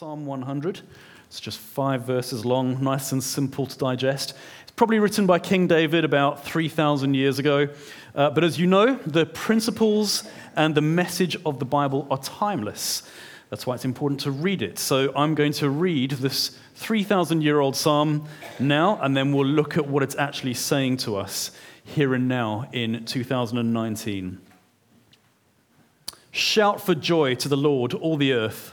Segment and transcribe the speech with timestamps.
[0.00, 0.80] Psalm 100.
[1.26, 4.32] It's just five verses long, nice and simple to digest.
[4.62, 7.68] It's probably written by King David about 3,000 years ago.
[8.14, 10.24] Uh, but as you know, the principles
[10.56, 13.02] and the message of the Bible are timeless.
[13.50, 14.78] That's why it's important to read it.
[14.78, 18.26] So I'm going to read this 3,000 year old psalm
[18.58, 21.50] now, and then we'll look at what it's actually saying to us
[21.84, 24.40] here and now in 2019.
[26.30, 28.72] Shout for joy to the Lord, all the earth.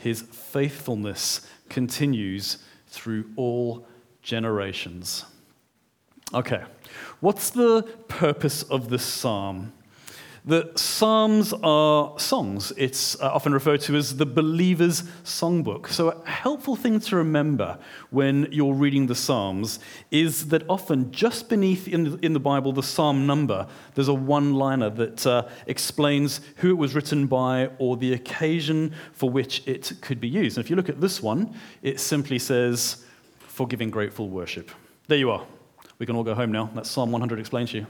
[0.00, 3.86] His faithfulness continues through all
[4.22, 5.26] generations.
[6.32, 6.62] Okay,
[7.20, 9.74] what's the purpose of this psalm?
[10.44, 12.72] The Psalms are songs.
[12.78, 15.88] It's uh, often referred to as the believer's songbook.
[15.88, 19.80] So, a helpful thing to remember when you're reading the Psalms
[20.10, 24.88] is that often just beneath in the, Bible the Psalm number, there's a one liner
[24.88, 30.20] that uh, explains who it was written by or the occasion for which it could
[30.20, 30.56] be used.
[30.56, 33.04] And if you look at this one, it simply says,
[33.40, 34.70] For giving grateful worship.
[35.06, 35.44] There you are.
[35.98, 36.70] We can all go home now.
[36.74, 37.86] That's Psalm 100 explained to you.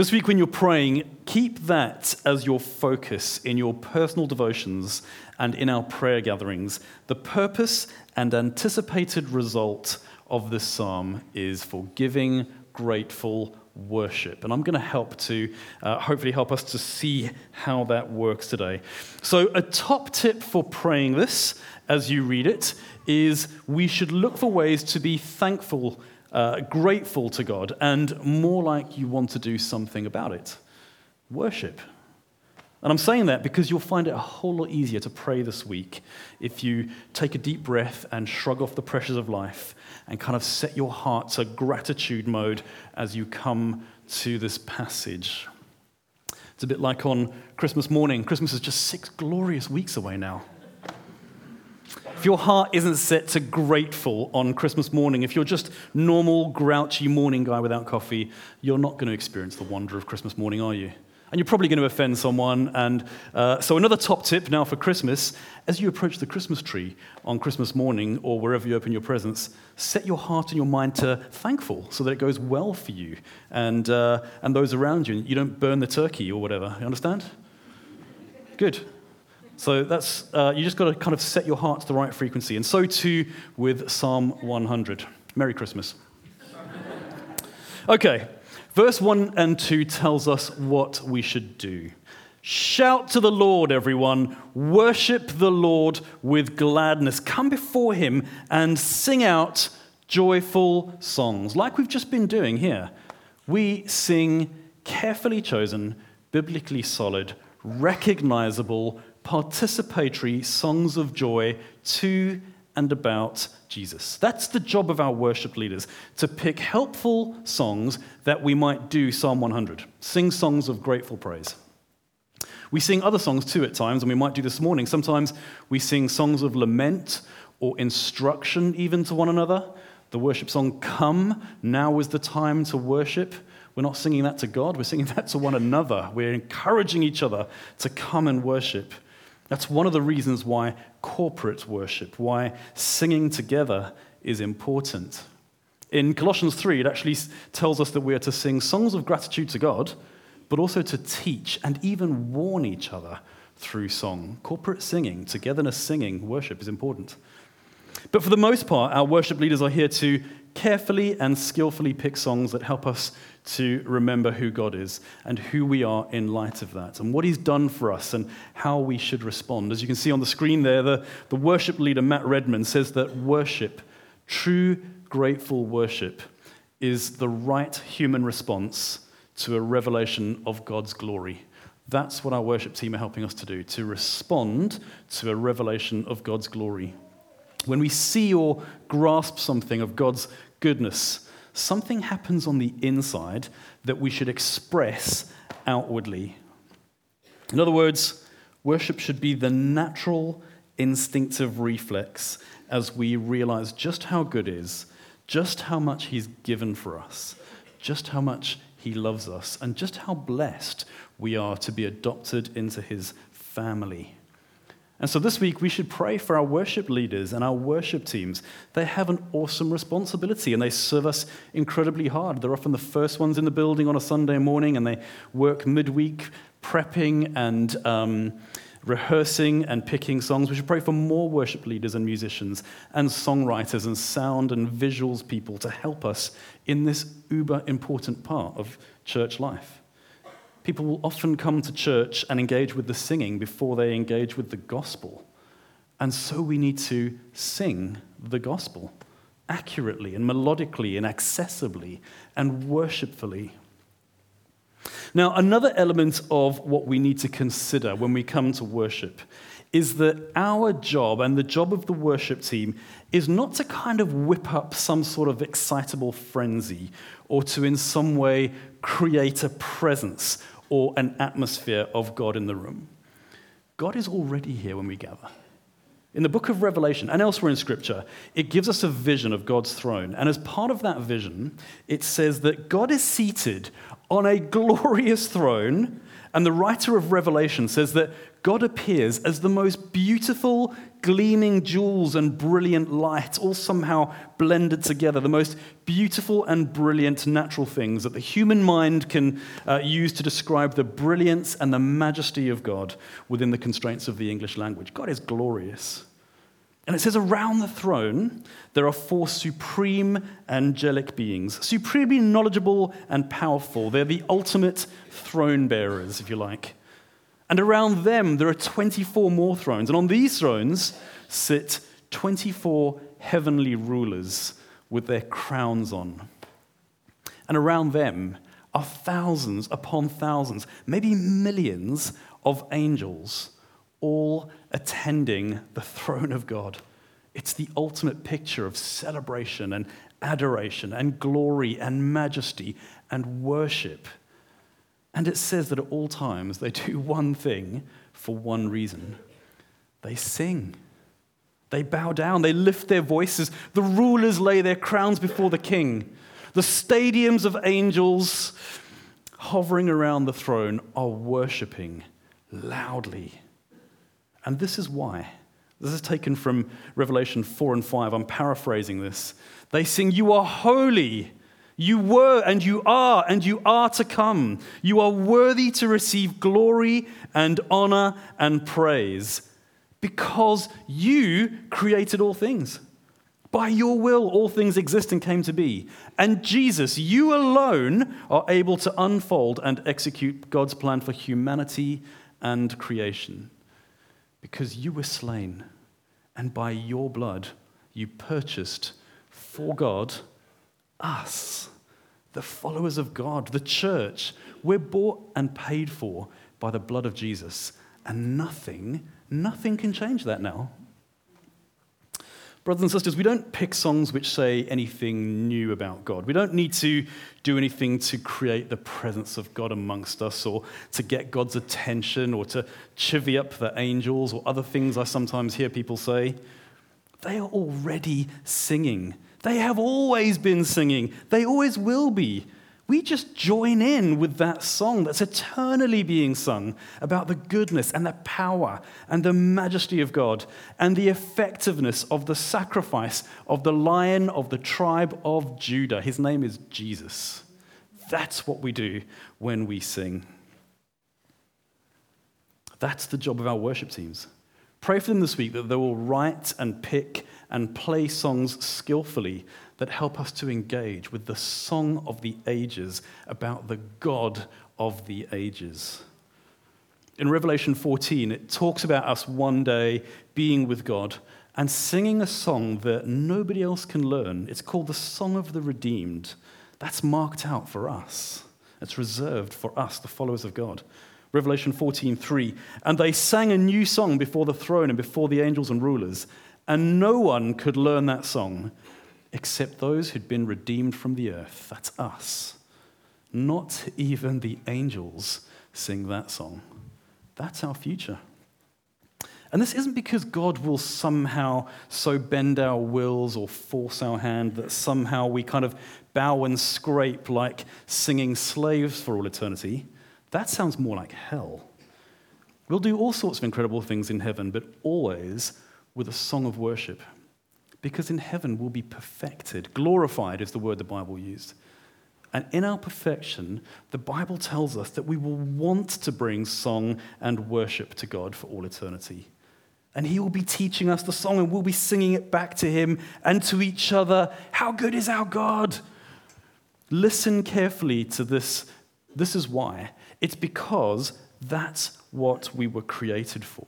[0.00, 5.02] This week, when you're praying, keep that as your focus in your personal devotions
[5.38, 6.80] and in our prayer gatherings.
[7.08, 9.98] The purpose and anticipated result
[10.30, 14.42] of this psalm is for giving grateful worship.
[14.42, 18.46] And I'm going to help to uh, hopefully help us to see how that works
[18.46, 18.80] today.
[19.20, 22.72] So, a top tip for praying this as you read it
[23.06, 26.00] is we should look for ways to be thankful
[26.32, 30.56] uh, grateful to God, and more like you want to do something about it
[31.30, 31.80] worship.
[32.82, 35.66] And I'm saying that because you'll find it a whole lot easier to pray this
[35.66, 36.02] week
[36.40, 39.74] if you take a deep breath and shrug off the pressures of life
[40.08, 42.62] and kind of set your heart to gratitude mode
[42.94, 45.46] as you come to this passage.
[46.54, 48.24] It's a bit like on Christmas morning.
[48.24, 50.42] Christmas is just six glorious weeks away now.
[52.20, 57.08] If your heart isn't set to grateful on Christmas morning, if you're just normal, grouchy
[57.08, 60.74] morning guy without coffee, you're not going to experience the wonder of Christmas morning, are
[60.74, 60.92] you?
[61.30, 62.72] And you're probably going to offend someone.
[62.74, 65.32] And uh, so, another top tip now for Christmas
[65.66, 66.94] as you approach the Christmas tree
[67.24, 70.96] on Christmas morning or wherever you open your presents, set your heart and your mind
[70.96, 73.16] to thankful so that it goes well for you
[73.50, 75.14] and, uh, and those around you.
[75.14, 76.76] You don't burn the turkey or whatever.
[76.80, 77.24] You understand?
[78.58, 78.84] Good.
[79.60, 82.14] So that's, uh, you just got to kind of set your heart to the right
[82.14, 82.56] frequency.
[82.56, 83.26] And so too
[83.58, 85.04] with Psalm 100.
[85.36, 85.96] Merry Christmas.
[87.88, 88.28] Okay,
[88.72, 91.90] verse 1 and 2 tells us what we should do.
[92.40, 94.36] Shout to the Lord, everyone.
[94.54, 97.20] Worship the Lord with gladness.
[97.20, 99.70] Come before him and sing out
[100.06, 102.90] joyful songs, like we've just been doing here.
[103.46, 104.54] We sing
[104.84, 105.96] carefully chosen,
[106.32, 107.34] biblically solid,
[107.64, 112.40] recognizable, participatory songs of joy to
[112.76, 114.16] and about Jesus.
[114.16, 115.86] That's the job of our worship leaders
[116.16, 121.56] to pick helpful songs that we might do Psalm 100, sing songs of grateful praise.
[122.70, 124.86] We sing other songs too at times, and we might do this morning.
[124.86, 125.34] Sometimes
[125.68, 127.22] we sing songs of lament
[127.58, 129.68] or instruction even to one another.
[130.10, 133.34] The worship song, Come, now is the time to worship.
[133.74, 136.10] We're not singing that to God, we're singing that to one another.
[136.14, 137.46] We're encouraging each other
[137.78, 138.94] to come and worship.
[139.50, 145.24] That's one of the reasons why corporate worship, why singing together is important.
[145.90, 147.16] In Colossians 3, it actually
[147.52, 149.92] tells us that we are to sing songs of gratitude to God,
[150.48, 153.18] but also to teach and even warn each other
[153.56, 154.38] through song.
[154.44, 157.16] Corporate singing, togetherness singing, worship is important.
[158.12, 160.22] But for the most part, our worship leaders are here to
[160.54, 163.10] carefully and skillfully pick songs that help us
[163.44, 167.24] to remember who God is and who we are in light of that and what
[167.24, 169.72] He's done for us and how we should respond.
[169.72, 172.92] As you can see on the screen there, the, the worship leader, Matt Redman, says
[172.92, 173.82] that worship,
[174.26, 174.76] true
[175.08, 176.22] grateful worship,
[176.80, 179.00] is the right human response
[179.36, 181.42] to a revelation of God's glory.
[181.88, 184.78] That's what our worship team are helping us to do, to respond
[185.10, 186.94] to a revelation of God's glory.
[187.66, 190.28] When we see or grasp something of God's
[190.60, 193.48] goodness, something happens on the inside
[193.84, 195.32] that we should express
[195.66, 196.36] outwardly.
[197.52, 198.24] In other words,
[198.62, 200.42] worship should be the natural,
[200.78, 202.38] instinctive reflex
[202.68, 204.86] as we realize just how good is,
[205.26, 207.34] just how much He's given for us,
[207.78, 210.84] just how much He loves us, and just how blessed
[211.18, 214.14] we are to be adopted into His family.
[215.00, 218.42] And so this week, we should pray for our worship leaders and our worship teams.
[218.74, 221.24] They have an awesome responsibility and they serve us
[221.54, 222.42] incredibly hard.
[222.42, 225.02] They're often the first ones in the building on a Sunday morning and they
[225.32, 226.28] work midweek
[226.62, 228.34] prepping and um,
[228.84, 230.50] rehearsing and picking songs.
[230.50, 232.62] We should pray for more worship leaders and musicians
[232.92, 236.32] and songwriters and sound and visuals people to help us
[236.66, 238.76] in this uber important part of
[239.06, 239.79] church life.
[240.70, 244.50] People will often come to church and engage with the singing before they engage with
[244.50, 245.26] the gospel.
[245.98, 248.92] And so we need to sing the gospel
[249.48, 251.98] accurately and melodically and accessibly
[252.36, 253.52] and worshipfully.
[255.12, 259.20] Now, another element of what we need to consider when we come to worship
[259.72, 262.76] is that our job and the job of the worship team
[263.10, 266.90] is not to kind of whip up some sort of excitable frenzy
[267.26, 268.52] or to in some way
[268.82, 270.38] create a presence
[270.70, 272.88] or an atmosphere of God in the room.
[273.76, 275.28] God is already here when we gather.
[276.12, 279.44] In the book of Revelation and elsewhere in Scripture, it gives us a vision of
[279.44, 280.14] God's throne.
[280.14, 281.56] And as part of that vision,
[281.86, 283.70] it says that God is seated
[284.10, 286.00] on a glorious throne.
[286.32, 288.10] And the writer of Revelation says that
[288.42, 295.18] God appears as the most beautiful, gleaming jewels and brilliant light, all somehow blended together,
[295.18, 300.22] the most beautiful and brilliant natural things that the human mind can uh, use to
[300.22, 302.94] describe the brilliance and the majesty of God
[303.28, 304.94] within the constraints of the English language.
[304.94, 306.04] God is glorious.
[306.90, 308.42] And it says, around the throne,
[308.74, 313.90] there are four supreme angelic beings, supremely knowledgeable and powerful.
[313.90, 316.74] They're the ultimate throne bearers, if you like.
[317.48, 319.88] And around them, there are 24 more thrones.
[319.88, 320.98] And on these thrones
[321.28, 321.78] sit
[322.10, 324.54] 24 heavenly rulers
[324.88, 326.28] with their crowns on.
[327.46, 328.36] And around them
[328.74, 332.14] are thousands upon thousands, maybe millions
[332.44, 333.50] of angels,
[334.00, 336.78] all attending the throne of God.
[337.34, 339.86] It's the ultimate picture of celebration and
[340.22, 342.76] adoration and glory and majesty
[343.10, 344.08] and worship.
[345.14, 349.18] And it says that at all times they do one thing for one reason
[350.02, 350.74] they sing.
[351.68, 353.50] They bow down, they lift their voices.
[353.74, 356.16] The rulers lay their crowns before the king.
[356.54, 358.52] The stadiums of angels
[359.38, 362.02] hovering around the throne are worshiping
[362.50, 363.40] loudly.
[364.44, 365.28] And this is why.
[365.80, 368.12] This is taken from Revelation 4 and 5.
[368.12, 369.34] I'm paraphrasing this.
[369.70, 371.32] They sing, You are holy.
[371.76, 374.58] You were and you are and you are to come.
[374.82, 379.48] You are worthy to receive glory and honor and praise
[380.02, 382.80] because you created all things.
[383.50, 385.88] By your will, all things exist and came to be.
[386.18, 392.02] And Jesus, you alone are able to unfold and execute God's plan for humanity
[392.42, 393.50] and creation.
[394.40, 395.64] Because you were slain,
[396.36, 397.48] and by your blood,
[397.92, 398.92] you purchased
[399.28, 400.14] for God
[401.00, 401.68] us,
[402.32, 406.28] the followers of God, the church, we're bought and paid for
[406.58, 407.72] by the blood of Jesus.
[408.04, 410.70] And nothing, nothing can change that now.
[412.70, 416.24] Brothers and sisters, we don't pick songs which say anything new about God.
[416.24, 417.04] We don't need to
[417.42, 420.62] do anything to create the presence of God amongst us or
[420.92, 422.64] to get God's attention or to
[422.96, 426.36] chivvy up the angels or other things I sometimes hear people say.
[427.22, 432.46] They are already singing they have always been singing, they always will be.
[432.90, 438.04] We just join in with that song that's eternally being sung about the goodness and
[438.04, 440.44] the power and the majesty of God
[440.76, 446.02] and the effectiveness of the sacrifice of the lion of the tribe of Judah.
[446.02, 447.44] His name is Jesus.
[448.10, 449.02] That's what we do
[449.38, 450.26] when we sing.
[452.80, 454.26] That's the job of our worship teams.
[454.80, 459.46] Pray for them this week that they will write and pick and play songs skillfully
[459.80, 464.44] that help us to engage with the song of the ages about the God
[464.78, 466.02] of the ages.
[467.16, 470.02] In Revelation 14, it talks about us one day
[470.34, 471.16] being with God
[471.56, 474.46] and singing a song that nobody else can learn.
[474.50, 476.34] It's called the Song of the Redeemed.
[476.78, 478.44] That's marked out for us.
[478.82, 480.82] It's reserved for us, the followers of God.
[481.32, 485.70] Revelation 14:3, and they sang a new song before the throne and before the angels
[485.70, 486.26] and rulers,
[486.68, 488.72] and no one could learn that song
[489.32, 491.68] except those who'd been redeemed from the earth.
[491.68, 492.54] That's us.
[493.32, 496.62] Not even the angels sing that song.
[497.36, 498.18] That's our future.
[499.52, 504.54] And this isn't because God will somehow so bend our wills or force our hand
[504.56, 505.74] that somehow we kind of
[506.12, 509.86] bow and scrape like singing slaves for all eternity.
[510.30, 511.68] That sounds more like hell.
[512.68, 515.54] We'll do all sorts of incredible things in heaven, but always
[515.96, 517.00] with a song of worship.
[517.82, 519.72] Because in heaven we'll be perfected.
[519.74, 521.54] Glorified is the word the Bible used.
[522.32, 523.60] And in our perfection,
[523.90, 528.36] the Bible tells us that we will want to bring song and worship to God
[528.36, 529.28] for all eternity.
[529.94, 532.70] And He will be teaching us the song, and we'll be singing it back to
[532.70, 534.32] Him and to each other.
[534.52, 535.78] How good is our God?
[536.90, 538.66] Listen carefully to this.
[539.16, 539.90] This is why.
[540.20, 543.66] It's because that's what we were created for.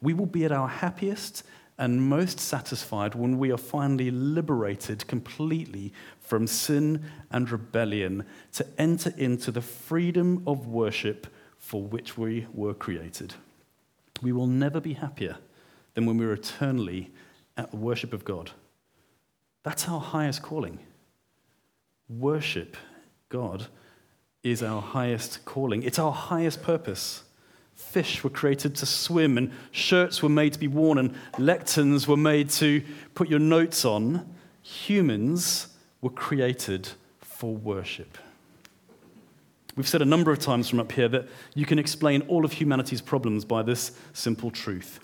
[0.00, 1.42] We will be at our happiest
[1.82, 9.12] and most satisfied when we are finally liberated completely from sin and rebellion to enter
[9.16, 11.26] into the freedom of worship
[11.58, 13.34] for which we were created.
[14.22, 15.38] We will never be happier
[15.94, 17.10] than when we're eternally
[17.56, 18.52] at the worship of God.
[19.64, 20.78] That's our highest calling.
[22.08, 22.76] Worship
[23.28, 23.66] God
[24.44, 27.24] is our highest calling, it's our highest purpose.
[27.74, 32.16] Fish were created to swim, and shirts were made to be worn, and lecterns were
[32.16, 32.82] made to
[33.14, 34.34] put your notes on.
[34.62, 35.68] Humans
[36.00, 36.88] were created
[37.20, 38.18] for worship.
[39.74, 42.52] We've said a number of times from up here that you can explain all of
[42.52, 45.00] humanity's problems by this simple truth.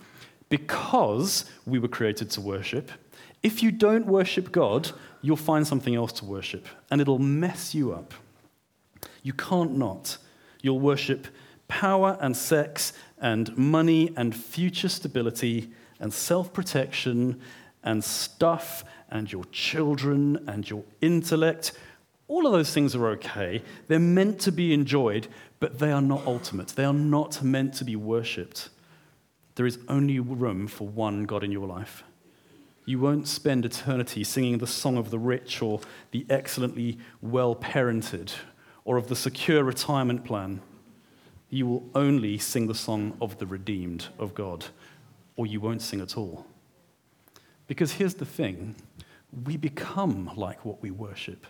[0.51, 2.91] Because we were created to worship,
[3.43, 4.91] if you don't worship God,
[5.23, 8.15] you'll find something else to worship, and it'll mess you up.
[9.23, 10.19] You can't not.
[10.63, 11.27] You'll worship
[11.69, 15.71] power and sex and money and future stability
[16.01, 17.41] and self protection
[17.85, 21.73] and stuff and your children and your intellect.
[22.27, 23.63] All of those things are okay.
[23.87, 25.29] They're meant to be enjoyed,
[25.61, 26.69] but they are not ultimate.
[26.69, 28.69] They are not meant to be worshipped.
[29.55, 32.05] There is only room for one God in your life.
[32.85, 38.33] You won't spend eternity singing the song of the rich or the excellently well parented
[38.85, 40.61] or of the secure retirement plan
[41.51, 44.67] you will only sing the song of the redeemed of God,
[45.37, 46.47] or you won't sing at all.
[47.67, 48.75] Because here's the thing
[49.45, 51.47] we become like what we worship.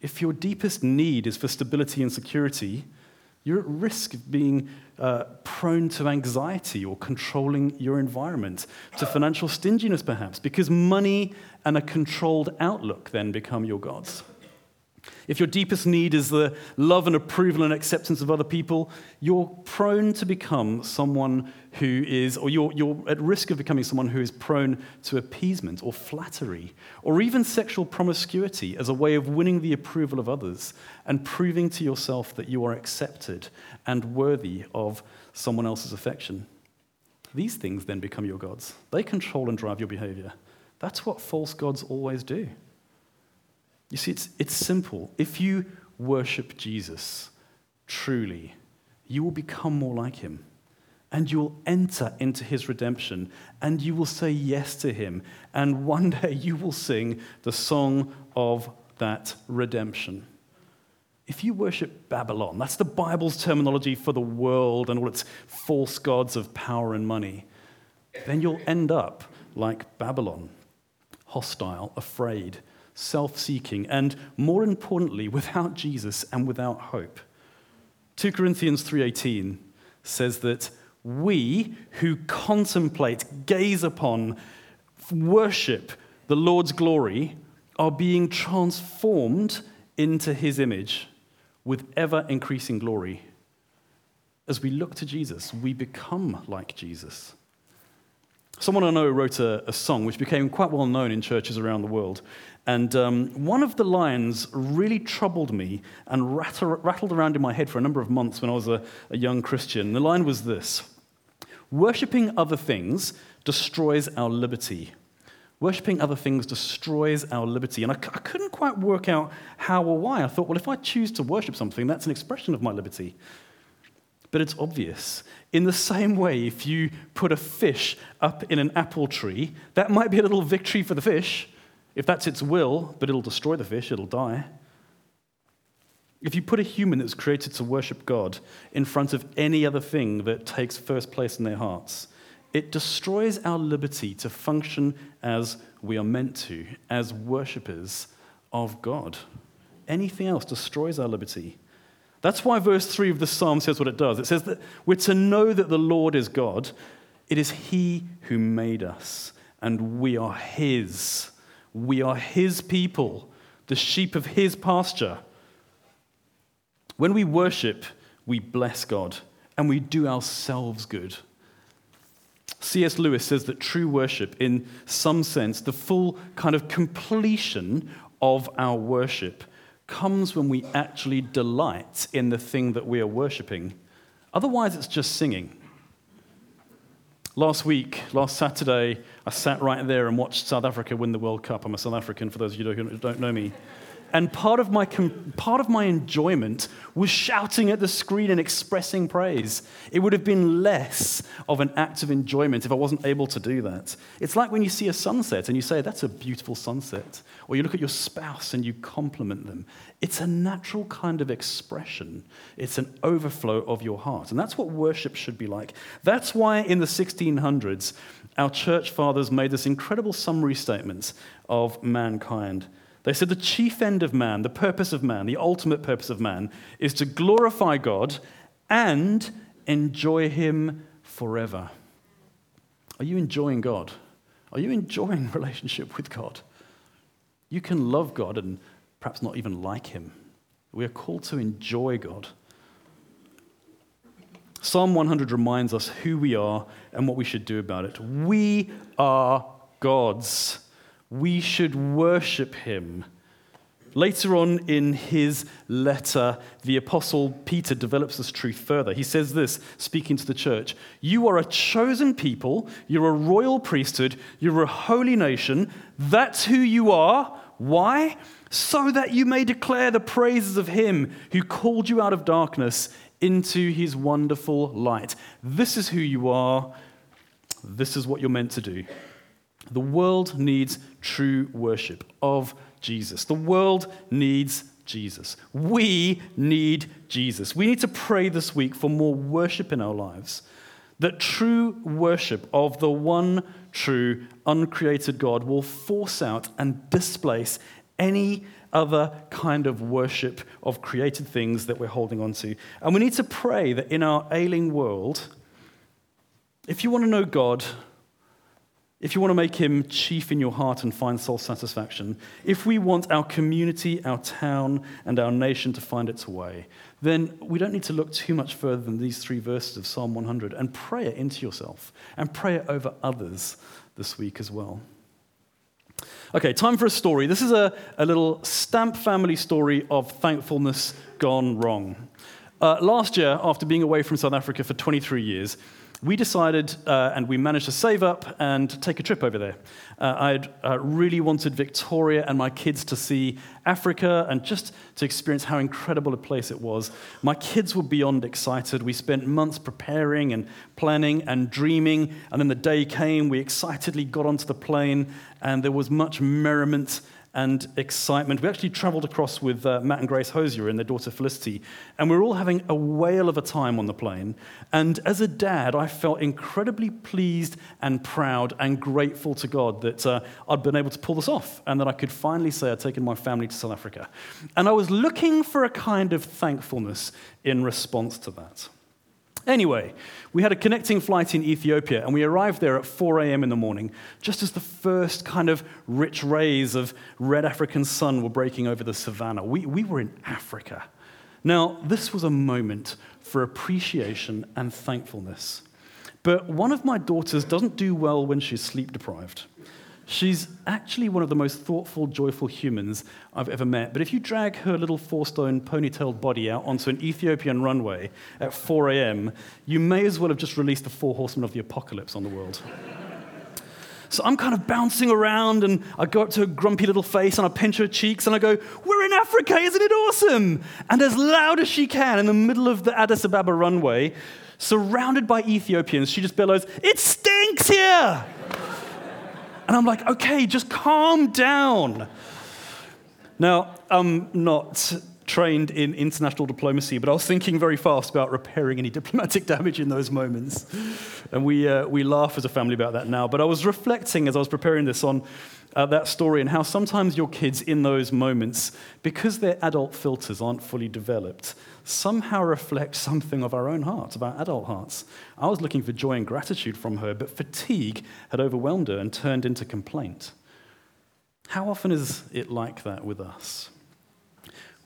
[0.00, 2.84] If your deepest need is for stability and security,
[3.44, 8.66] you're at risk of being uh, prone to anxiety or controlling your environment,
[8.98, 14.22] to financial stinginess perhaps, because money and a controlled outlook then become your gods.
[15.26, 19.46] If your deepest need is the love and approval and acceptance of other people, you're
[19.64, 24.20] prone to become someone who is, or you're, you're at risk of becoming someone who
[24.20, 29.60] is prone to appeasement or flattery, or even sexual promiscuity as a way of winning
[29.60, 30.74] the approval of others
[31.06, 33.48] and proving to yourself that you are accepted
[33.86, 36.46] and worthy of someone else's affection.
[37.34, 38.74] These things then become your gods.
[38.90, 40.32] They control and drive your behavior.
[40.78, 42.48] That's what false gods always do.
[43.94, 45.14] You see, it's, it's simple.
[45.18, 45.66] If you
[45.98, 47.30] worship Jesus
[47.86, 48.56] truly,
[49.06, 50.44] you will become more like him.
[51.12, 53.30] And you will enter into his redemption.
[53.62, 55.22] And you will say yes to him.
[55.54, 60.26] And one day you will sing the song of that redemption.
[61.28, 66.00] If you worship Babylon, that's the Bible's terminology for the world and all its false
[66.00, 67.44] gods of power and money,
[68.26, 69.22] then you'll end up
[69.54, 70.48] like Babylon
[71.26, 72.58] hostile, afraid,
[72.94, 77.20] self seeking, and more importantly, without Jesus and without hope.
[78.16, 79.58] 2 Corinthians 3:18
[80.02, 80.70] says that
[81.02, 84.36] we who contemplate, gaze upon,
[85.12, 85.92] worship
[86.28, 87.36] the Lord's glory
[87.78, 89.60] are being transformed
[89.96, 91.08] into his image
[91.64, 93.22] with ever increasing glory.
[94.46, 97.34] As we look to Jesus, we become like Jesus.
[98.60, 101.82] Someone I know wrote a, a song which became quite well known in churches around
[101.82, 102.22] the world.
[102.66, 107.68] And um, one of the lines really troubled me and rattled around in my head
[107.68, 109.92] for a number of months when I was a, a young Christian.
[109.92, 110.82] The line was this
[111.70, 113.12] Worshipping other things
[113.44, 114.92] destroys our liberty.
[115.60, 117.82] Worshipping other things destroys our liberty.
[117.82, 120.22] And I, I couldn't quite work out how or why.
[120.22, 123.16] I thought, well, if I choose to worship something, that's an expression of my liberty.
[124.34, 125.22] But it's obvious.
[125.52, 129.90] In the same way, if you put a fish up in an apple tree, that
[129.92, 131.48] might be a little victory for the fish
[131.94, 134.46] if that's its will, but it'll destroy the fish, it'll die.
[136.20, 138.38] If you put a human that's created to worship God
[138.72, 142.08] in front of any other thing that takes first place in their hearts,
[142.52, 148.08] it destroys our liberty to function as we are meant to, as worshippers
[148.52, 149.16] of God.
[149.86, 151.56] Anything else destroys our liberty.
[152.24, 154.18] That's why verse 3 of the psalm says what it does.
[154.18, 156.70] It says that we're to know that the Lord is God.
[157.28, 161.32] It is He who made us, and we are His.
[161.74, 163.30] We are His people,
[163.66, 165.18] the sheep of His pasture.
[166.96, 167.84] When we worship,
[168.24, 169.18] we bless God
[169.58, 171.18] and we do ourselves good.
[172.58, 172.98] C.S.
[172.98, 177.90] Lewis says that true worship, in some sense, the full kind of completion
[178.22, 179.44] of our worship,
[179.86, 183.74] comes when we actually delight in the thing that we are worshiping.
[184.32, 185.56] Otherwise, it's just singing.
[187.36, 191.42] Last week, last Saturday, I sat right there and watched South Africa win the World
[191.42, 191.64] Cup.
[191.64, 193.52] I'm a South African, for those of you who don't know me.
[194.14, 199.08] And part of, my, part of my enjoyment was shouting at the screen and expressing
[199.08, 199.62] praise.
[199.90, 203.40] It would have been less of an act of enjoyment if I wasn't able to
[203.40, 203.96] do that.
[204.20, 207.22] It's like when you see a sunset and you say, That's a beautiful sunset.
[207.48, 209.66] Or you look at your spouse and you compliment them.
[210.00, 212.22] It's a natural kind of expression,
[212.56, 214.30] it's an overflow of your heart.
[214.30, 215.72] And that's what worship should be like.
[216.04, 217.94] That's why in the 1600s,
[218.38, 221.14] our church fathers made this incredible summary statement
[221.48, 222.66] of mankind.
[223.04, 226.20] They said the chief end of man, the purpose of man, the ultimate purpose of
[226.20, 228.18] man, is to glorify God
[228.68, 229.30] and
[229.66, 231.70] enjoy Him forever.
[232.98, 233.92] Are you enjoying God?
[234.52, 236.40] Are you enjoying relationship with God?
[237.50, 238.58] You can love God and
[239.00, 240.12] perhaps not even like Him.
[240.72, 242.28] We are called to enjoy God.
[244.62, 248.00] Psalm 100 reminds us who we are and what we should do about it.
[248.00, 249.44] We are
[249.80, 250.60] God's
[251.20, 253.04] we should worship him.
[253.94, 258.92] Later on in his letter, the Apostle Peter develops this truth further.
[258.92, 263.60] He says this, speaking to the church You are a chosen people, you're a royal
[263.60, 265.72] priesthood, you're a holy nation.
[265.96, 267.40] That's who you are.
[267.58, 268.16] Why?
[268.50, 272.88] So that you may declare the praises of him who called you out of darkness
[273.20, 275.14] into his wonderful light.
[275.44, 276.74] This is who you are.
[277.62, 278.84] This is what you're meant to do.
[279.70, 283.24] The world needs true worship of Jesus.
[283.24, 285.36] The world needs Jesus.
[285.52, 287.56] We need Jesus.
[287.56, 290.42] We need to pray this week for more worship in our lives.
[290.98, 297.58] That true worship of the one true, uncreated God will force out and displace
[297.98, 302.54] any other kind of worship of created things that we're holding on to.
[302.82, 305.34] And we need to pray that in our ailing world,
[306.66, 307.64] if you want to know God,
[309.04, 312.64] if you want to make him chief in your heart and find soul satisfaction, if
[312.64, 316.66] we want our community, our town, and our nation to find its way,
[317.02, 320.14] then we don't need to look too much further than these three verses of Psalm
[320.14, 323.58] 100 and pray it into yourself and pray it over others
[323.94, 324.80] this week as well.
[326.34, 327.26] Okay, time for a story.
[327.26, 332.08] This is a, a little stamp family story of thankfulness gone wrong.
[332.58, 335.58] Uh, last year, after being away from South Africa for 23 years,
[336.04, 339.56] we decided uh, and we managed to save up and take a trip over there.
[339.98, 345.06] Uh, I'd uh, really wanted Victoria and my kids to see Africa and just to
[345.06, 346.90] experience how incredible a place it was.
[347.22, 348.82] My kids were beyond excited.
[348.82, 353.30] We spent months preparing and planning and dreaming, and then the day came.
[353.30, 355.06] We excitedly got onto the plane,
[355.40, 357.00] and there was much merriment
[357.34, 358.40] and excitement.
[358.40, 361.62] We actually traveled across with uh, Matt and Grace Hosier and their daughter Felicity,
[361.98, 364.36] and we were all having a whale of a time on the plane.
[364.72, 370.06] And as a dad, I felt incredibly pleased and proud and grateful to God that
[370.06, 372.80] uh, I'd been able to pull this off and that I could finally say I'd
[372.80, 374.08] taken my family to South Africa.
[374.56, 378.68] And I was looking for a kind of thankfulness in response to that.
[379.46, 379.92] Anyway,
[380.32, 383.42] we had a connecting flight in Ethiopia, and we arrived there at 4 a.m.
[383.42, 383.90] in the morning,
[384.22, 388.82] just as the first kind of rich rays of red African sun were breaking over
[388.82, 389.44] the savannah.
[389.44, 390.84] We, we were in Africa.
[391.42, 395.62] Now, this was a moment for appreciation and thankfulness.
[396.22, 399.44] But one of my daughters doesn't do well when she's sleep deprived.
[400.06, 403.92] She's actually one of the most thoughtful, joyful humans I've ever met.
[403.92, 408.10] But if you drag her little four stone ponytailed body out onto an Ethiopian runway
[408.38, 409.32] at 4 a.m.,
[409.64, 412.28] you may as well have just released the four horsemen of the apocalypse on the
[412.28, 412.60] world.
[414.10, 417.38] so I'm kind of bouncing around, and I go up to her grumpy little face
[417.38, 420.62] and I pinch her cheeks and I go, We're in Africa, isn't it awesome?
[420.90, 424.12] And as loud as she can, in the middle of the Addis Ababa runway,
[424.58, 428.24] surrounded by Ethiopians, she just bellows, It stinks here!
[429.66, 432.08] And I'm like, okay, just calm down.
[433.38, 434.94] Now, I'm not
[435.26, 439.80] trained in international diplomacy, but I was thinking very fast about repairing any diplomatic damage
[439.80, 440.66] in those moments.
[441.32, 443.26] And we, uh, we laugh as a family about that now.
[443.26, 445.22] But I was reflecting as I was preparing this on
[445.74, 448.72] uh, that story and how sometimes your kids, in those moments,
[449.02, 454.22] because their adult filters aren't fully developed, somehow reflect something of our own hearts, of
[454.22, 455.04] our adult hearts.
[455.38, 459.12] I was looking for joy and gratitude from her, but fatigue had overwhelmed her and
[459.12, 460.32] turned into complaint.
[461.48, 463.70] How often is it like that with us?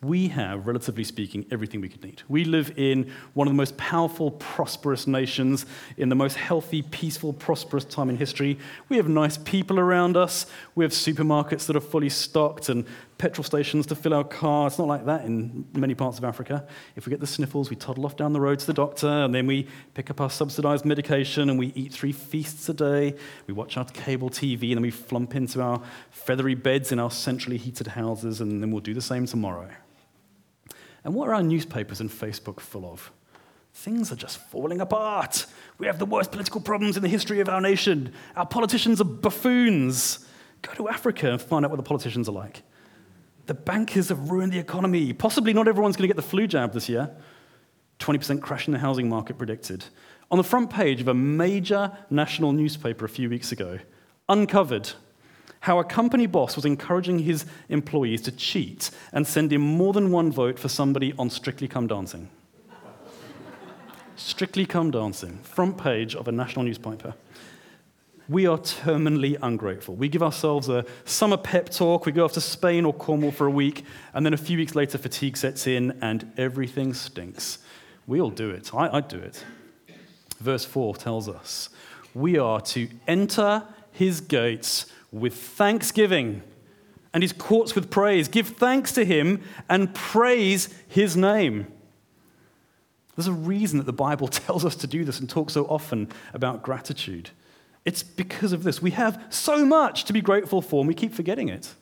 [0.00, 2.22] we have, relatively speaking, everything we could need.
[2.28, 7.32] We live in one of the most powerful, prosperous nations, in the most healthy, peaceful,
[7.32, 8.58] prosperous time in history.
[8.88, 10.46] We have nice people around us.
[10.76, 12.86] We have supermarkets that are fully stocked and
[13.18, 14.68] petrol stations to fill our car.
[14.68, 16.66] It's not like that in many parts of Africa.
[16.94, 19.34] If we get the sniffles, we toddle off down the road to the doctor, and
[19.34, 23.14] then we pick up our subsidized medication and we eat three feasts a day.
[23.48, 27.10] We watch our cable TV, and then we flump into our feathery beds in our
[27.10, 29.68] centrally heated houses, and then we'll do the same tomorrow.
[31.04, 33.10] And what are our newspapers and Facebook full of?
[33.74, 35.46] Things are just falling apart.
[35.78, 38.12] We have the worst political problems in the history of our nation.
[38.36, 40.26] Our politicians are buffoons.
[40.62, 42.62] Go to Africa and find out what the politicians are like.
[43.48, 45.14] The bankers have ruined the economy.
[45.14, 47.10] Possibly not everyone's going to get the flu jab this year.
[47.98, 49.86] 20% crash in the housing market predicted.
[50.30, 53.78] On the front page of a major national newspaper a few weeks ago,
[54.28, 54.90] uncovered
[55.60, 60.10] how a company boss was encouraging his employees to cheat and send in more than
[60.10, 62.28] one vote for somebody on Strictly Come Dancing.
[64.16, 67.14] Strictly Come Dancing, front page of a national newspaper.
[68.28, 69.94] We are terminally ungrateful.
[69.94, 73.46] We give ourselves a summer pep talk, we go off to Spain or Cornwall for
[73.46, 77.58] a week, and then a few weeks later, fatigue sets in and everything stinks.
[78.06, 78.74] We all do it.
[78.74, 79.44] I, I do it.
[80.40, 81.70] Verse 4 tells us
[82.14, 86.42] we are to enter his gates with thanksgiving
[87.14, 88.28] and his courts with praise.
[88.28, 91.66] Give thanks to him and praise his name.
[93.16, 96.08] There's a reason that the Bible tells us to do this and talk so often
[96.34, 97.30] about gratitude.
[97.88, 98.82] It's because of this.
[98.82, 101.72] We have so much to be grateful for, and we keep forgetting it.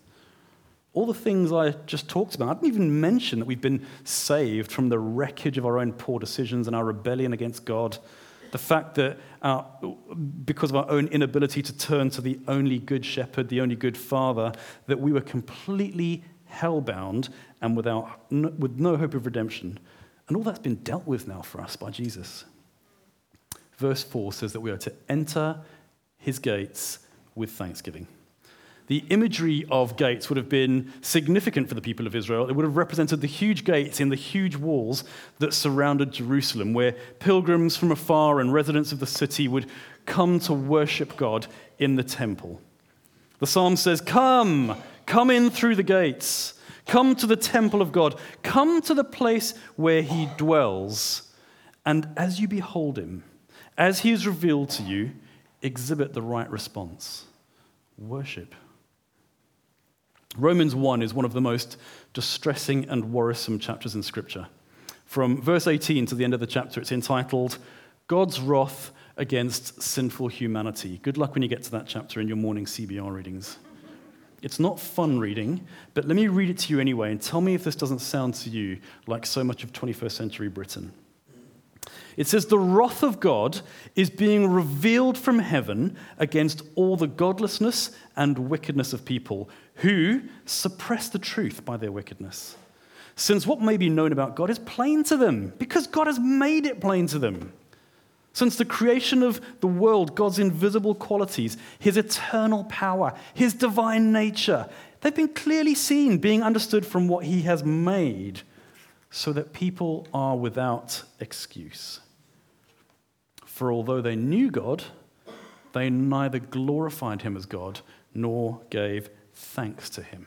[0.92, 4.70] All the things I just talked about, I didn't even mention that we've been saved
[4.70, 7.98] from the wreckage of our own poor decisions and our rebellion against God
[8.52, 9.64] the fact that uh,
[10.44, 13.98] because of our own inability to turn to the only good shepherd, the only good
[13.98, 14.52] father,
[14.86, 17.28] that we were completely hellbound
[17.60, 19.80] and without, with no hope of redemption.
[20.28, 22.44] And all that's been dealt with now for us by Jesus.
[23.78, 25.58] Verse 4 says that we are to enter
[26.18, 27.00] his gates
[27.34, 28.06] with thanksgiving.
[28.88, 32.48] The imagery of gates would have been significant for the people of Israel.
[32.48, 35.02] It would have represented the huge gates in the huge walls
[35.40, 39.66] that surrounded Jerusalem, where pilgrims from afar and residents of the city would
[40.04, 41.48] come to worship God
[41.78, 42.60] in the temple.
[43.40, 46.54] The psalm says, Come, come in through the gates,
[46.86, 51.32] come to the temple of God, come to the place where he dwells.
[51.84, 53.24] And as you behold him,
[53.76, 55.10] as he is revealed to you,
[55.66, 57.24] exhibit the right response
[57.98, 58.54] worship.
[60.38, 61.78] Romans 1 is one of the most
[62.12, 64.46] distressing and worrisome chapters in Scripture.
[65.06, 67.58] From verse 18 to the end of the chapter, it's entitled
[68.06, 71.00] God's Wrath Against Sinful Humanity.
[71.02, 73.56] Good luck when you get to that chapter in your morning CBR readings.
[74.42, 77.54] It's not fun reading, but let me read it to you anyway and tell me
[77.54, 80.92] if this doesn't sound to you like so much of 21st century Britain.
[82.16, 83.60] It says, The wrath of God
[83.94, 91.08] is being revealed from heaven against all the godlessness and wickedness of people who suppress
[91.08, 92.56] the truth by their wickedness.
[93.16, 96.66] Since what may be known about God is plain to them, because God has made
[96.66, 97.52] it plain to them.
[98.34, 104.68] Since the creation of the world, God's invisible qualities, his eternal power, his divine nature,
[105.00, 108.42] they've been clearly seen, being understood from what he has made,
[109.16, 112.00] so that people are without excuse.
[113.46, 114.84] For although they knew God,
[115.72, 117.80] they neither glorified him as God
[118.12, 120.26] nor gave thanks to him.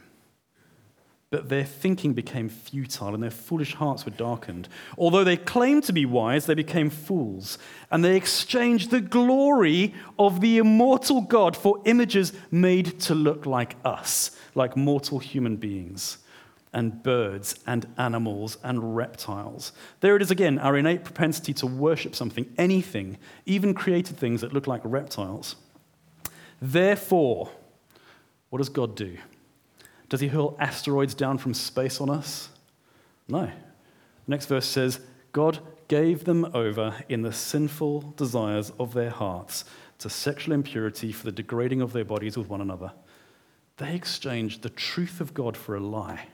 [1.30, 4.67] But their thinking became futile and their foolish hearts were darkened.
[4.97, 7.60] Although they claimed to be wise, they became fools,
[7.91, 13.75] and they exchanged the glory of the immortal God for images made to look like
[13.86, 16.17] us, like mortal human beings
[16.73, 19.71] and birds and animals and reptiles.
[20.01, 24.53] There it is again, our innate propensity to worship something, anything, even created things that
[24.53, 25.55] look like reptiles.
[26.62, 27.49] Therefore,
[28.49, 29.17] what does God do?
[30.10, 32.49] Does he hurl asteroids down from space on us?
[33.27, 33.45] No.
[33.45, 33.51] The
[34.27, 34.99] next verse says,
[35.32, 39.65] God gave them over in the sinful desires of their hearts
[39.99, 42.91] to sexual impurity for the degrading of their bodies with one another.
[43.77, 46.27] They exchanged the truth of God for a lie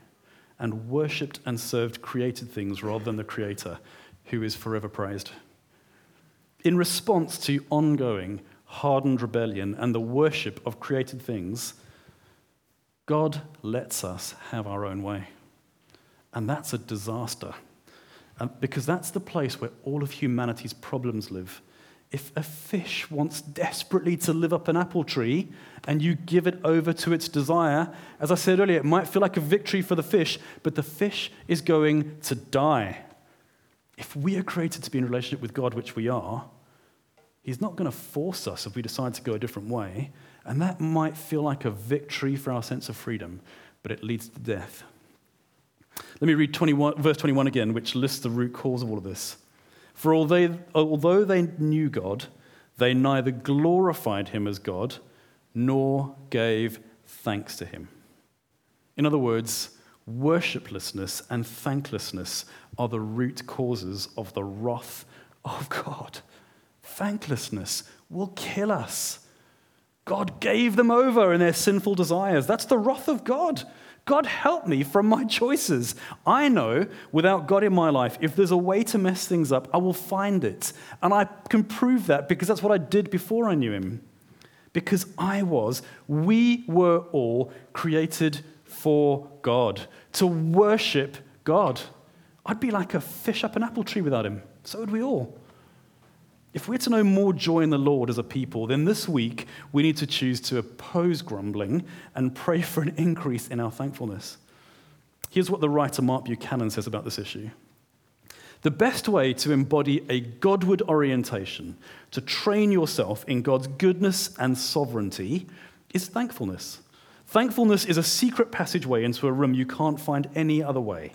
[0.60, 3.80] and worshipped and served created things rather than the Creator,
[4.26, 5.32] who is forever praised.
[6.64, 11.76] In response to ongoing hardened rebellion and the worship of created things,
[13.06, 15.28] God lets us have our own way.
[16.34, 17.54] And that's a disaster.
[18.40, 21.62] Uh, because that's the place where all of humanity's problems live.
[22.12, 25.50] If a fish wants desperately to live up an apple tree
[25.88, 29.22] and you give it over to its desire, as I said earlier, it might feel
[29.22, 33.00] like a victory for the fish, but the fish is going to die.
[33.98, 36.46] If we are created to be in relationship with God, which we are,
[37.46, 40.10] He's not going to force us if we decide to go a different way.
[40.46, 43.40] And that might feel like a victory for our sense of freedom,
[43.84, 44.84] but it leads to death.
[46.20, 49.04] Let me read 21, verse 21 again, which lists the root cause of all of
[49.04, 49.38] this.
[49.96, 52.26] For although they knew God,
[52.78, 54.98] they neither glorified him as God
[55.56, 57.88] nor gave thanks to him.
[58.98, 59.78] In other words,
[60.08, 62.46] worshiplessness and thanklessness
[62.78, 65.06] are the root causes of the wrath
[65.44, 66.20] of God.
[66.84, 69.20] Thanklessness will kill us.
[70.04, 72.46] God gave them over in their sinful desires.
[72.46, 73.64] That's the wrath of God.
[74.06, 75.96] God help me from my choices.
[76.28, 79.68] I know without God in my life, if there's a way to mess things up,
[79.74, 80.74] I will find it.
[81.02, 84.04] And I can prove that because that's what I did before I knew Him.
[84.74, 91.82] Because I was, we were all created for God, to worship God.
[92.46, 94.44] I'd be like a fish up an apple tree without Him.
[94.64, 95.36] So would we all.
[96.56, 99.46] If we're to know more joy in the Lord as a people, then this week
[99.74, 101.84] we need to choose to oppose grumbling
[102.16, 104.38] and pray for an increase in our thankfulness.
[105.30, 107.50] Here's what the writer Mark Buchanan says about this issue.
[108.62, 111.78] The best way to embody a Godward orientation,
[112.12, 115.48] to train yourself in God's goodness and sovereignty,
[115.94, 116.80] is thankfulness.
[117.28, 121.12] Thankfulness is a secret passageway into a room you can't find any other way.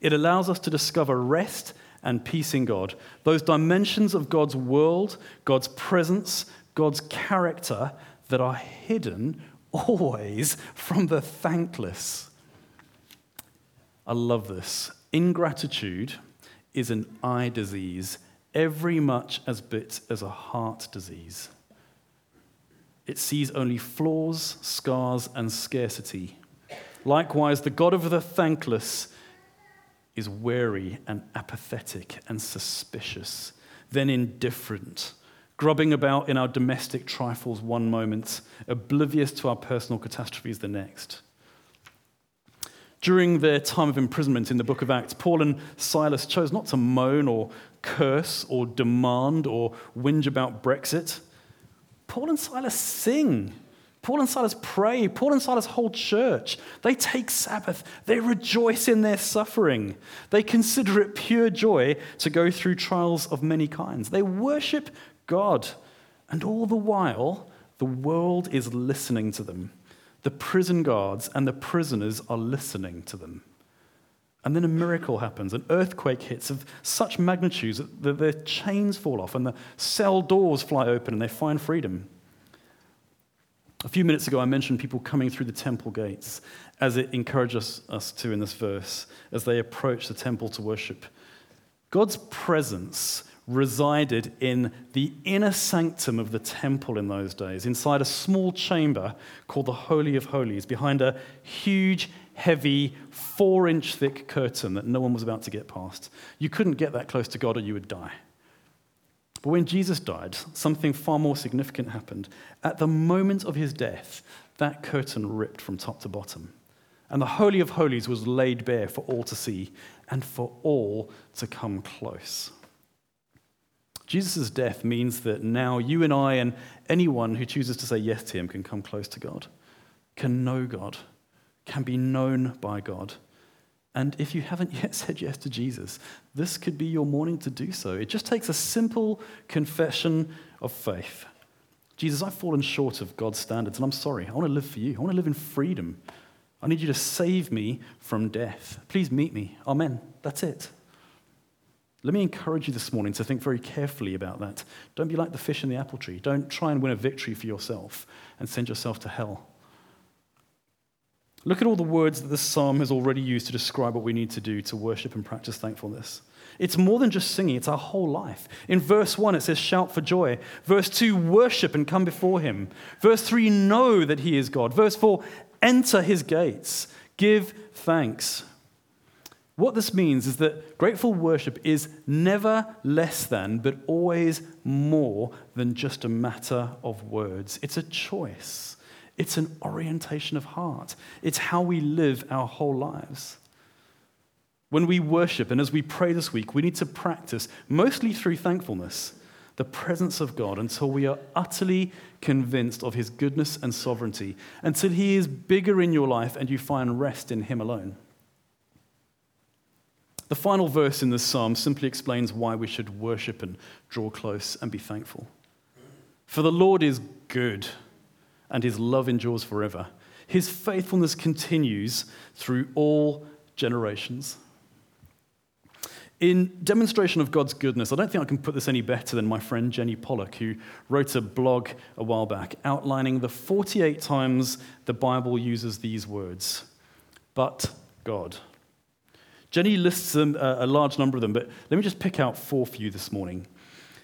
[0.00, 2.94] It allows us to discover rest and peace in God.
[3.24, 7.92] Those dimensions of God's world, God's presence, God's character
[8.28, 12.30] that are hidden always from the thankless.
[14.06, 14.90] I love this.
[15.12, 16.14] Ingratitude
[16.74, 18.18] is an eye disease
[18.54, 21.48] every much as bit as a heart disease.
[23.06, 26.38] It sees only flaws, scars, and scarcity.
[27.04, 29.08] Likewise, the God of the thankless
[30.16, 33.52] is wary and apathetic and suspicious,
[33.90, 35.14] then indifferent,
[35.56, 41.20] grubbing about in our domestic trifles one moment, oblivious to our personal catastrophes the next.
[43.00, 46.66] During their time of imprisonment in the book of Acts, Paul and Silas chose not
[46.66, 47.50] to moan or
[47.82, 51.20] curse or demand or whinge about Brexit.
[52.06, 53.52] Paul and Silas sing
[54.04, 55.08] Paul and Silas pray.
[55.08, 56.58] Paul and Silas hold church.
[56.82, 57.82] They take Sabbath.
[58.04, 59.96] They rejoice in their suffering.
[60.28, 64.10] They consider it pure joy to go through trials of many kinds.
[64.10, 64.90] They worship
[65.26, 65.66] God.
[66.28, 69.72] And all the while, the world is listening to them.
[70.22, 73.42] The prison guards and the prisoners are listening to them.
[74.44, 75.54] And then a miracle happens.
[75.54, 80.60] An earthquake hits of such magnitude that their chains fall off and the cell doors
[80.62, 82.10] fly open and they find freedom.
[83.84, 86.40] A few minutes ago, I mentioned people coming through the temple gates,
[86.80, 91.04] as it encourages us to in this verse, as they approach the temple to worship.
[91.90, 98.06] God's presence resided in the inner sanctum of the temple in those days, inside a
[98.06, 99.14] small chamber
[99.48, 104.98] called the Holy of Holies, behind a huge, heavy, four inch thick curtain that no
[104.98, 106.10] one was about to get past.
[106.38, 108.12] You couldn't get that close to God or you would die.
[109.44, 112.30] But when Jesus died, something far more significant happened.
[112.62, 114.22] At the moment of his death,
[114.56, 116.54] that curtain ripped from top to bottom.
[117.10, 119.70] And the Holy of Holies was laid bare for all to see
[120.08, 122.52] and for all to come close.
[124.06, 126.54] Jesus' death means that now you and I and
[126.88, 129.48] anyone who chooses to say yes to him can come close to God,
[130.16, 130.96] can know God,
[131.66, 133.12] can be known by God.
[133.94, 135.98] And if you haven't yet said yes to Jesus,
[136.34, 137.94] this could be your morning to do so.
[137.94, 141.24] It just takes a simple confession of faith.
[141.96, 144.26] Jesus, I've fallen short of God's standards, and I'm sorry.
[144.26, 144.96] I want to live for you.
[144.96, 146.00] I want to live in freedom.
[146.60, 148.80] I need you to save me from death.
[148.88, 149.56] Please meet me.
[149.66, 150.00] Amen.
[150.22, 150.70] That's it.
[152.02, 154.64] Let me encourage you this morning to think very carefully about that.
[154.94, 156.18] Don't be like the fish in the apple tree.
[156.20, 158.06] Don't try and win a victory for yourself
[158.38, 159.46] and send yourself to hell.
[161.44, 164.12] Look at all the words that this psalm has already used to describe what we
[164.12, 166.22] need to do to worship and practice thankfulness.
[166.58, 168.48] It's more than just singing, it's our whole life.
[168.68, 170.38] In verse 1, it says, Shout for joy.
[170.64, 172.68] Verse 2, worship and come before him.
[173.00, 174.72] Verse 3, know that he is God.
[174.72, 175.22] Verse 4,
[175.60, 176.88] enter his gates.
[177.16, 178.44] Give thanks.
[179.56, 185.74] What this means is that grateful worship is never less than, but always more than
[185.74, 187.60] just a matter of words.
[187.62, 188.73] It's a choice.
[189.16, 193.38] It's an orientation of heart, it's how we live our whole lives.
[194.70, 198.38] When we worship and as we pray this week, we need to practice, mostly through
[198.38, 199.14] thankfulness,
[199.56, 204.90] the presence of God until we are utterly convinced of his goodness and sovereignty, until
[204.90, 207.96] he is bigger in your life and you find rest in him alone.
[210.28, 213.56] The final verse in this psalm simply explains why we should worship and
[213.88, 215.28] draw close and be thankful.
[216.26, 217.68] For the Lord is good,
[218.50, 219.88] and his love endures forever.
[220.26, 223.26] His faithfulness continues through all
[223.56, 224.36] generations.
[226.20, 229.26] In demonstration of God's goodness, I don't think I can put this any better than
[229.26, 230.54] my friend Jenny Pollock, who
[230.88, 236.64] wrote a blog a while back outlining the 48 times the Bible uses these words,
[237.34, 237.70] but
[238.04, 238.36] God.
[239.50, 242.38] Jenny lists them, uh, a large number of them, but let me just pick out
[242.38, 243.46] four for you this morning.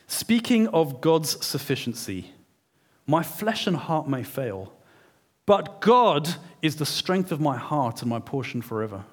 [0.07, 2.33] Speaking of God's sufficiency,
[3.11, 4.73] my flesh and heart may fail,
[5.45, 9.05] but God is the strength of my heart and my portion forever.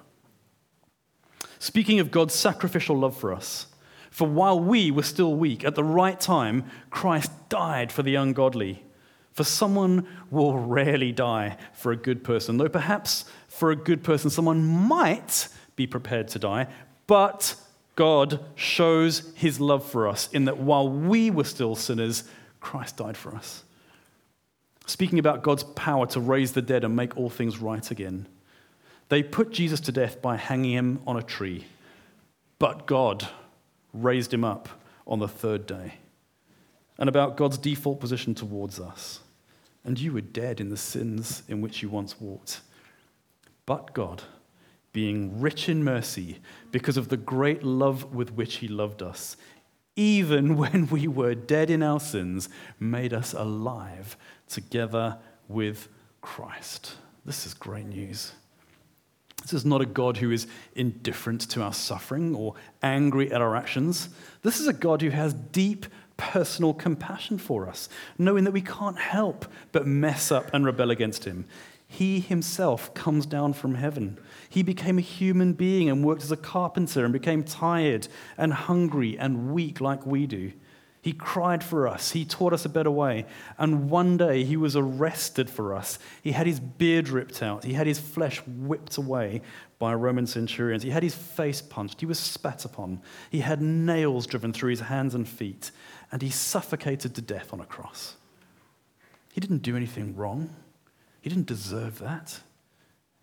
[1.58, 3.66] Speaking of God's sacrificial love for us,
[4.10, 8.84] for while we were still weak, at the right time, Christ died for the ungodly.
[9.32, 14.30] For someone will rarely die for a good person, though perhaps for a good person,
[14.30, 16.68] someone might be prepared to die.
[17.08, 17.56] But
[17.96, 22.24] God shows his love for us in that while we were still sinners,
[22.60, 23.64] Christ died for us.
[24.88, 28.26] Speaking about God's power to raise the dead and make all things right again,
[29.10, 31.66] they put Jesus to death by hanging him on a tree.
[32.58, 33.28] But God
[33.92, 34.66] raised him up
[35.06, 35.96] on the third day.
[36.98, 39.20] And about God's default position towards us.
[39.84, 42.62] And you were dead in the sins in which you once walked.
[43.66, 44.22] But God
[44.94, 46.38] being rich in mercy
[46.72, 49.36] because of the great love with which he loved us,
[49.96, 52.48] even when we were dead in our sins,
[52.80, 54.16] made us alive
[54.48, 55.88] together with
[56.20, 56.94] Christ.
[57.24, 58.32] This is great news.
[59.42, 63.56] This is not a God who is indifferent to our suffering or angry at our
[63.56, 64.08] actions.
[64.42, 68.98] This is a God who has deep personal compassion for us, knowing that we can't
[68.98, 71.44] help but mess up and rebel against him.
[71.86, 74.18] He himself comes down from heaven.
[74.50, 79.18] He became a human being and worked as a carpenter and became tired and hungry
[79.18, 80.52] and weak like we do.
[81.08, 82.10] He cried for us.
[82.10, 83.24] He taught us a better way.
[83.56, 85.98] And one day he was arrested for us.
[86.22, 87.64] He had his beard ripped out.
[87.64, 89.40] He had his flesh whipped away
[89.78, 90.82] by Roman centurions.
[90.82, 92.00] He had his face punched.
[92.00, 93.00] He was spat upon.
[93.30, 95.70] He had nails driven through his hands and feet.
[96.12, 98.16] And he suffocated to death on a cross.
[99.32, 100.50] He didn't do anything wrong.
[101.22, 102.40] He didn't deserve that.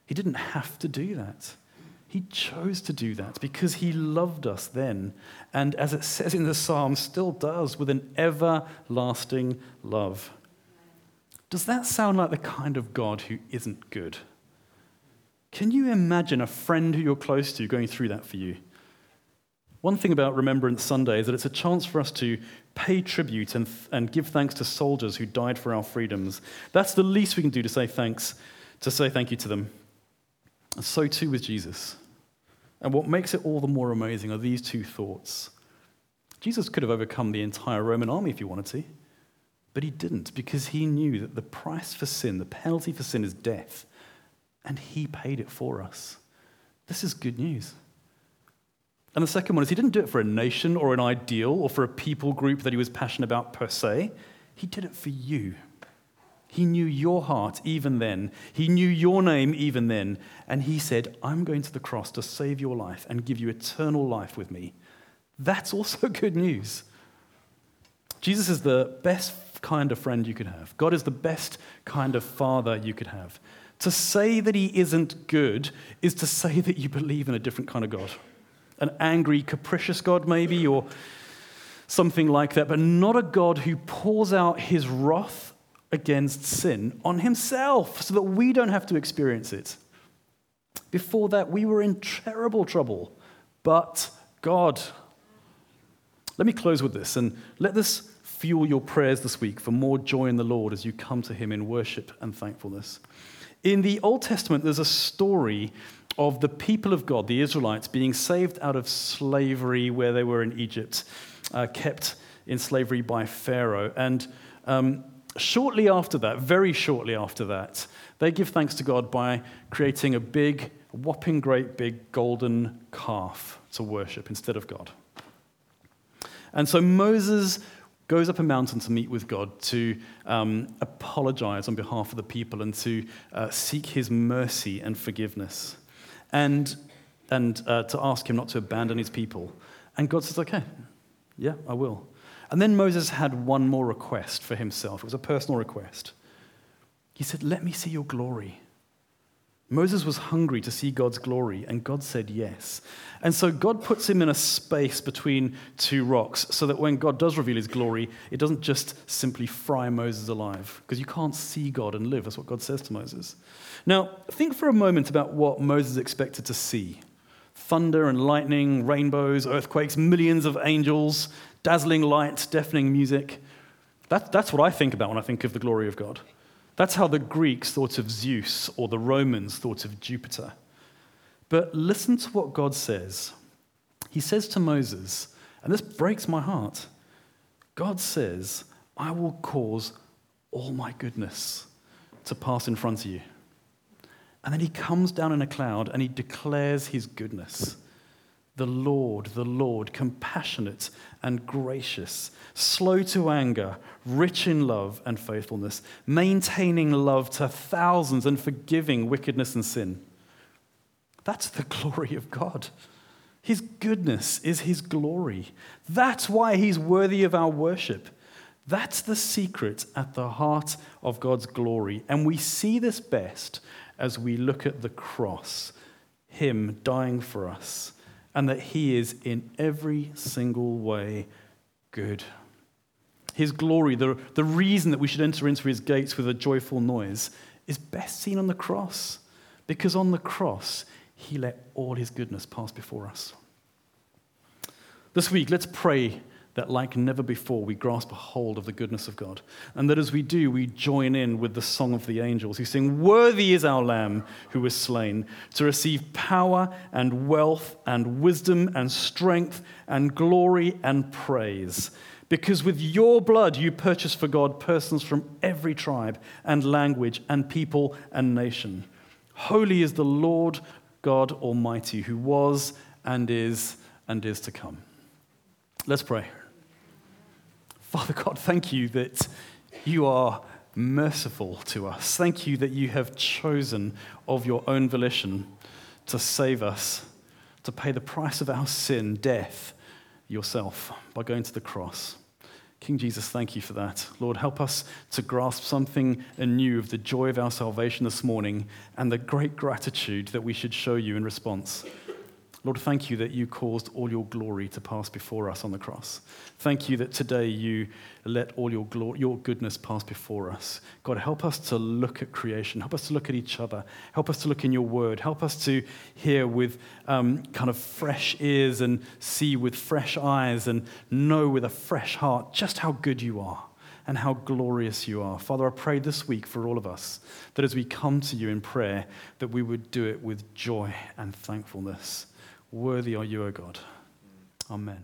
[0.08, 1.54] He didn't have to do that.
[2.08, 5.14] He chose to do that because he loved us then,
[5.54, 10.32] and as it says in the psalm, still does with an everlasting love.
[11.50, 14.18] Does that sound like the kind of God who isn't good?
[15.52, 18.58] Can you imagine a friend who you're close to going through that for you?
[19.82, 22.40] One thing about Remembrance Sunday is that it's a chance for us to
[22.74, 26.42] pay tribute and, and give thanks to soldiers who died for our freedoms.
[26.72, 28.36] That's the least we can do to say thanks,
[28.82, 29.70] to say thank you to them.
[30.76, 31.96] And so too with Jesus.
[32.82, 35.50] And what makes it all the more amazing are these two thoughts.
[36.42, 38.84] Jesus could have overcome the entire Roman army if he wanted to,
[39.74, 43.24] but he didn't because he knew that the price for sin, the penalty for sin,
[43.24, 43.86] is death,
[44.64, 46.18] and he paid it for us.
[46.88, 47.74] This is good news.
[49.16, 51.54] And the second one is he didn't do it for a nation or an ideal
[51.54, 54.12] or for a people group that he was passionate about per se.
[54.54, 55.56] He did it for you.
[56.56, 58.32] He knew your heart even then.
[58.54, 60.18] He knew your name even then.
[60.48, 63.50] And he said, I'm going to the cross to save your life and give you
[63.50, 64.72] eternal life with me.
[65.38, 66.84] That's also good news.
[68.22, 70.78] Jesus is the best kind of friend you could have.
[70.78, 73.38] God is the best kind of father you could have.
[73.80, 77.70] To say that he isn't good is to say that you believe in a different
[77.70, 78.12] kind of God
[78.80, 80.86] an angry, capricious God, maybe, or
[81.88, 85.54] something like that, but not a God who pours out his wrath
[85.96, 89.78] against sin on himself so that we don't have to experience it.
[90.92, 93.18] Before that, we were in terrible trouble,
[93.64, 94.80] but God.
[96.38, 99.98] Let me close with this and let this fuel your prayers this week for more
[99.98, 103.00] joy in the Lord as you come to Him in worship and thankfulness.
[103.64, 105.72] In the Old Testament, there's a story
[106.18, 110.44] of the people of God, the Israelites, being saved out of slavery where they were
[110.44, 111.06] in Egypt,
[111.54, 112.16] uh, kept
[112.46, 113.92] in slavery by Pharaoh.
[113.96, 114.28] And
[114.66, 115.04] um,
[115.38, 117.88] shortly after that, very shortly after that,
[118.20, 123.84] they give thanks to God by creating a big, whopping great big golden calf to
[123.84, 124.92] worship instead of God.
[126.54, 127.60] And so Moses
[128.08, 132.24] goes up a mountain to meet with God, to um, apologize on behalf of the
[132.24, 135.76] people, and to uh, seek his mercy and forgiveness,
[136.32, 136.76] and,
[137.30, 139.52] and uh, to ask him not to abandon his people.
[139.98, 140.64] And God says, Okay,
[141.38, 142.08] yeah, I will.
[142.52, 145.02] And then Moses had one more request for himself.
[145.02, 146.14] It was a personal request.
[147.14, 148.60] He said, Let me see your glory.
[149.70, 152.82] Moses was hungry to see God's glory, and God said yes.
[153.24, 157.18] And so God puts him in a space between two rocks so that when God
[157.18, 161.72] does reveal his glory, it doesn't just simply fry Moses alive, because you can't see
[161.72, 162.26] God and live.
[162.26, 163.38] That's what God says to Moses.
[163.88, 167.00] Now, think for a moment about what Moses expected to see
[167.56, 171.30] thunder and lightning, rainbows, earthquakes, millions of angels,
[171.66, 173.42] dazzling lights, deafening music.
[174.10, 176.20] That, that's what I think about when I think of the glory of God.
[176.76, 180.54] That's how the Greeks thought of Zeus or the Romans thought of Jupiter.
[181.50, 183.32] But listen to what God says.
[184.12, 185.30] He says to Moses,
[185.64, 186.86] and this breaks my heart
[187.74, 189.92] God says, I will cause
[190.52, 191.66] all my goodness
[192.26, 193.22] to pass in front of you.
[194.44, 197.76] And then he comes down in a cloud and he declares his goodness.
[198.58, 200.90] The Lord, the Lord, compassionate
[201.22, 208.40] and gracious, slow to anger, rich in love and faithfulness, maintaining love to thousands and
[208.40, 210.02] forgiving wickedness and sin.
[211.26, 212.70] That's the glory of God.
[213.42, 215.50] His goodness is His glory.
[215.90, 218.08] That's why He's worthy of our worship.
[218.66, 222.04] That's the secret at the heart of God's glory.
[222.08, 223.60] And we see this best
[224.00, 225.74] as we look at the cross,
[226.28, 227.92] Him dying for us
[228.36, 231.26] and that He is in every single way
[231.92, 232.24] good.
[233.34, 236.82] His glory, the, the reason that we should enter into His gates with a joyful
[236.82, 237.32] noise,
[237.66, 239.20] is best seen on the cross.
[239.66, 243.34] Because on the cross, He let all His goodness pass before us.
[245.14, 246.22] This week, let's pray
[246.56, 249.42] that, like never before, we grasp a hold of the goodness of God.
[249.76, 252.66] And that as we do, we join in with the song of the angels who
[252.66, 255.26] sing, Worthy is our Lamb who was slain
[255.56, 261.92] to receive power and wealth and wisdom and strength and glory and praise.
[262.30, 267.50] Because with your blood you purchased for God persons from every tribe and language and
[267.50, 268.86] people and nation.
[269.34, 270.62] Holy is the Lord
[271.02, 273.76] God Almighty, who was and is
[274.08, 274.78] and is to come.
[275.86, 276.26] Let's pray.
[277.96, 279.26] Father God, thank you that
[279.86, 280.42] you are
[280.76, 282.18] merciful to us.
[282.18, 283.94] Thank you that you have chosen
[284.28, 285.48] of your own volition
[286.08, 287.06] to save us,
[287.64, 289.72] to pay the price of our sin, death,
[290.28, 292.18] yourself, by going to the cross.
[292.82, 294.06] King Jesus, thank you for that.
[294.20, 298.68] Lord, help us to grasp something anew of the joy of our salvation this morning
[298.98, 301.86] and the great gratitude that we should show you in response.
[302.66, 305.78] Lord, thank you that you caused all your glory to pass before us on the
[305.78, 306.22] cross.
[306.58, 307.88] Thank you that today you
[308.26, 310.82] let all your, glory, your goodness pass before us.
[311.04, 312.82] God, help us to look at creation.
[312.82, 313.86] Help us to look at each other.
[314.14, 315.20] Help us to look in your word.
[315.20, 315.84] Help us to
[316.16, 321.66] hear with um, kind of fresh ears and see with fresh eyes and know with
[321.66, 323.64] a fresh heart just how good you are
[324.08, 325.38] and how glorious you are.
[325.38, 327.20] Father, I pray this week for all of us
[327.54, 329.06] that as we come to you in prayer,
[329.38, 332.26] that we would do it with joy and thankfulness.
[332.76, 333.80] Worthy are you, O God.
[334.70, 335.02] Amen.